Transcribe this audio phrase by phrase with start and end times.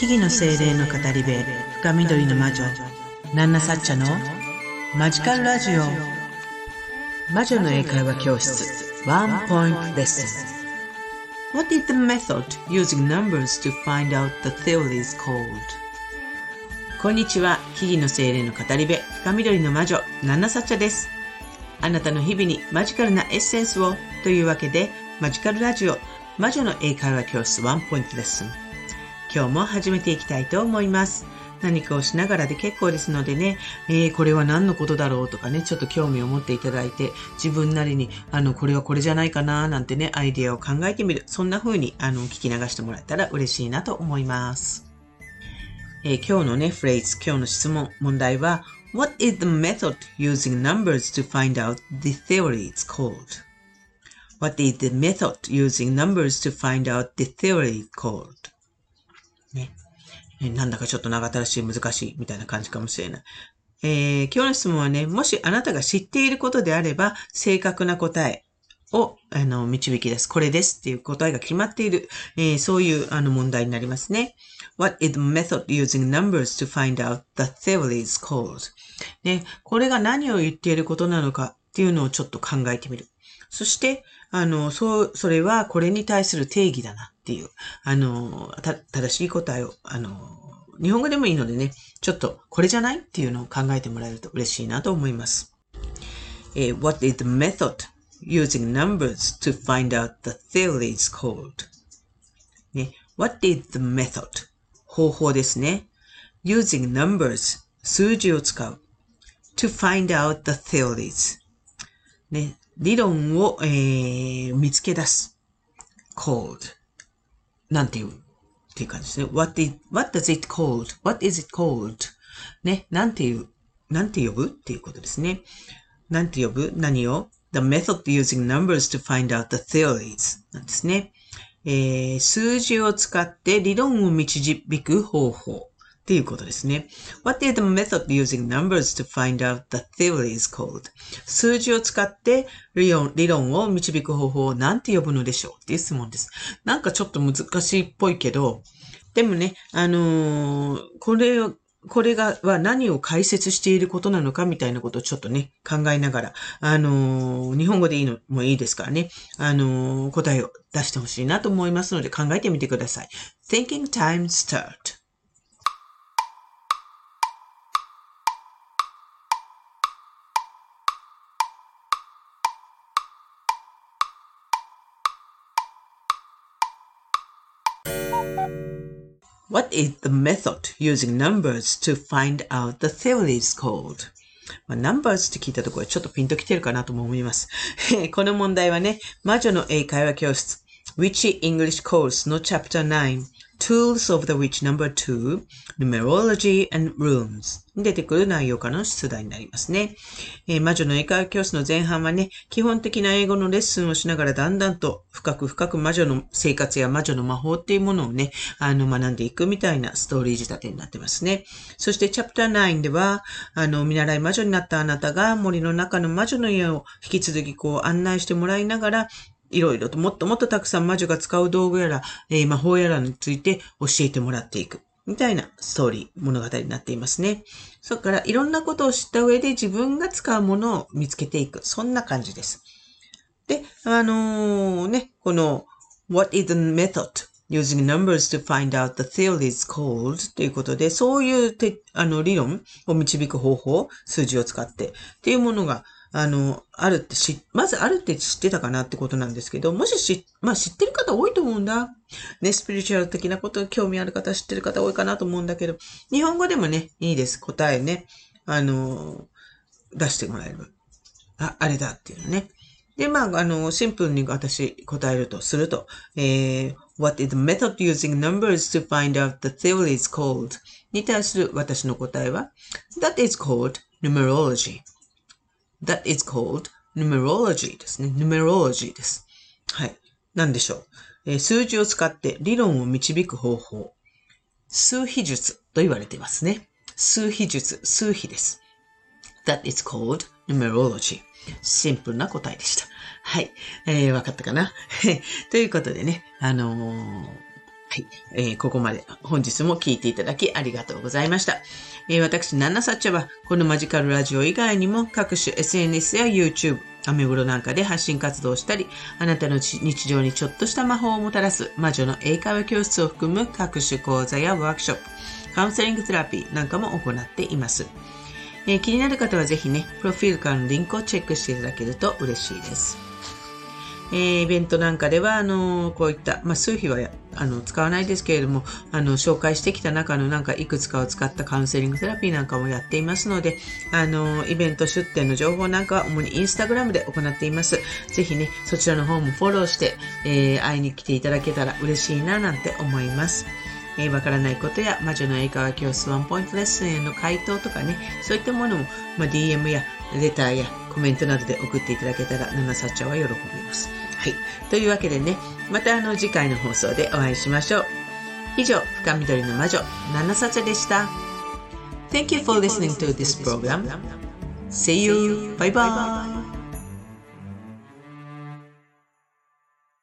[0.00, 1.30] 木々の精霊の語り部
[1.82, 2.64] 深緑の魔女
[3.34, 4.06] ナンナサッチャの
[4.96, 5.82] マジカルラジオ。
[7.34, 10.24] 魔女の英会話教室ワンポイントレッス
[11.52, 11.54] ン。
[11.54, 15.44] What is the method using numbers to find out the theories called?
[17.02, 21.10] こんにちは木々の精霊の語り部深緑の魔女ナンナサッチャです。
[21.82, 24.88] あなたの日々にマジカルなエッセンスをというわけで
[25.20, 25.98] マジカルラジオ
[26.38, 28.69] 魔女の英会話教室ワンポイントレッスン。
[29.32, 31.24] 今日も始めていきたいと思います。
[31.62, 33.58] 何かをしながらで結構ですのでね、
[33.88, 41.22] えー、これは何のことだろうとかね、ちょっと興味を持っていただいて、自分なりに、あの、これはこれじゃないかな、なんてね、アイデアを考えてみる。
[41.26, 44.86] そんな風に、あの、聞き流してもらえたら嬉しいなと思います。
[46.02, 53.44] えー、今日のね、フレーズ、今日の質問、問題は、What is the method using numbers to find out the theory it's called?
[54.40, 58.50] What is the method using numbers to find out the theory called?
[60.48, 63.22] なんだかちょっと長たらしい、難しい、みたいな感じかもしれない。
[63.82, 68.44] えー、今日の質問はね、もしあなたが知っていることであれば、正確な答え
[68.92, 70.28] を、あの、導き出す。
[70.28, 74.34] これですっていう答えが決まっている、えー、そういう、あの、問題になりますね。
[74.76, 78.70] What is the method using numbers to find out the theory's called?
[79.24, 83.08] ね、これが何を言っていることなのかっていうのをちょっと考えてみる。
[83.50, 87.48] そして、あの、そう、それはこれに対する定義だなっていう、
[87.82, 90.40] あの、た、正しい答えを、あの、
[90.80, 95.52] 日本語でもいいのでね、ちょっとこれじゃないっていうのを考えてもらえると嬉しいなと思います。
[96.54, 97.76] え What is the method
[98.22, 101.52] using numbers to find out the theory is called?
[102.72, 104.26] ね、What is the method?
[104.86, 105.86] 方法ですね。
[106.44, 108.80] using numbers 数字を使う。
[109.56, 111.38] to find out the theories
[112.30, 115.38] ね、理論を、えー、見つけ出す。
[116.16, 116.58] called
[117.68, 118.12] なんていうっ
[118.74, 119.26] ていう感じですね。
[119.30, 121.96] what, is, what does it called?what is it called?
[122.64, 123.48] ね、なんていう、
[123.90, 125.42] なんて呼ぶっていうことですね。
[126.08, 131.12] なんて呼ぶ何を ?the method using numbers to find out the theories なんですね。
[131.66, 135.69] えー、数字を使って理論を導く方法。
[136.00, 136.88] っていうことですね。
[137.24, 140.90] What is the method using numbers to find out the theory is called?
[141.24, 146.30] 数字を使って理論理論を導く方法を何て呼ぶのでしょうっていう質問です。
[146.64, 148.62] なんかちょっと難しいっぽいけど、
[149.14, 151.54] でもね、あのー、これを、
[151.88, 163.08] これが、は何を解説していることなのかみたいなことをちょっとね、考えながら、あのー、日本語でいいのもいいですからね、あのー、答えを出してほしいなと思いますので考えてみてください。
[163.50, 164.89] Thinking time start.
[179.50, 184.08] What is the method using numbers to find out the theories called?
[184.68, 187.48] まあ、numbers って聞いたところはちょっとピンときてるかなとも思います。
[188.14, 190.64] この問題はね、魔女の英会話教室
[190.96, 193.24] Which English Course の Chapter 9
[193.60, 195.42] Tools of the Witch number two,
[195.78, 199.96] Numerology and Rooms 出てくる内容からの出題になりますね。
[200.48, 211.44] えー、魔女の英会話教室の前半はね、基本的な英語のレッスンをしながらだんだんと深く深く魔女の生活や魔女の魔法っていうものをね、あの学んでいくみたいなストーリー仕立てになってますね。
[211.76, 219.08] そしてチャプター9では、あの、見習い魔女になったあなたが森の中の魔女の家を引き続きこう案内してもらいながら、
[219.50, 224.80] いろいろともっともっとたくさん魔女が使う道具やら、えー、魔法やらについて教えてもらっていく。
[225.06, 227.42] みたいなストーリー、物語になっていますね。
[227.80, 231.60] それからいろんなことを知った上で自分が使うものを見つけていく。
[231.64, 232.62] そんな感じです。
[233.48, 235.66] で、あのー、ね、この
[236.08, 237.10] What is the method?
[237.50, 245.82] Using numbers to find out the theory is called ということで、そういうてあの理論を導く方法、数字を使ってっていうものが
[246.12, 251.90] あの、あるって知、まずあるって知ってたかなってことなんですけど、もし知、まあ知ってる方多いと思うんだ。
[252.40, 255.76] ね、スピリチュアル的なこと興味ある方知ってる方多いかなと思うんだけど、
[256.10, 257.38] 日本語でもね、いいです。
[257.38, 258.06] 答えね。
[258.46, 259.28] あの、
[259.94, 260.72] 出してもらえる。
[261.38, 262.48] あ、あれだっていうのね。
[262.96, 265.86] で、まあ、あの、シンプルに私答えるとすると、
[266.16, 270.58] えー、What is the method using numbers to find out the theory is called?
[270.92, 272.50] に対する私の答えは、
[273.00, 274.80] That is called numerology.
[275.84, 278.08] That is called numerology ですね。
[278.08, 279.26] numerology です。
[279.72, 279.94] はい。
[280.34, 280.86] 何でしょう？
[281.26, 283.92] えー、数字を使って理論を導く方法。
[284.68, 286.68] 数比術と言われていますね。
[286.96, 288.60] 数比術、数比です。
[289.46, 291.20] That is called numerology.
[291.62, 292.86] シンプルな答えでした。
[293.22, 293.50] はい。
[293.86, 294.72] えー、わかったかな？
[295.50, 297.28] ということでね、あのー、
[297.92, 301.54] はい、えー、ここまで本日も聞いていただきありがとうございました。
[302.08, 308.86] えー、私、ナナサッチャは、このマジカルラジオ以外にも各種 SNS や YouTube、アメブロなんかで発信活動したり、
[309.18, 317.88] あなたの日常にちょっとした魔法をもたらす魔女の英会話教室を含む各種講座やワークショップ、カウンセリングセラピーなんかも行っています。
[318.68, 323.09] えー、気になる方はぜひね、プロフィールからのリンクをチェックしていただけると嬉しいです。
[324.12, 326.98] えー、イベントなんかでは、あの、こういった、まあ、数秘は、
[327.34, 333.58] あの、使わないですけれども、あの、紹介してきた中のなんかいくつかを使ったカウンセリングセラピーなんかもやっていますので、
[333.92, 337.78] あの、イベント出展の情報なんかは主にインスタグラムで行っています。
[338.08, 343.46] ぜひね、そちらの方もフォローして、えー、会いに来ていただけたら嬉しいななんて思います。
[344.00, 348.84] えー、わからないことや魔女の英会話教室ワンポイントレッスンへの回答とかね、そういったものも、
[349.18, 349.82] まあ、DM や
[350.14, 353.88] レターやコメントなどで送っていただけたら、ナナサッチャは喜びます。
[354.18, 354.34] はい。
[354.68, 355.36] というわけでね、
[355.70, 357.84] またあの次回の放送でお会いしましょう。
[358.56, 359.80] 以上、深緑の魔女、
[360.12, 361.08] ナナサチャでした。
[362.10, 363.88] Thank you for listening to this program.
[364.70, 365.56] See you.
[365.58, 366.39] Bye bye.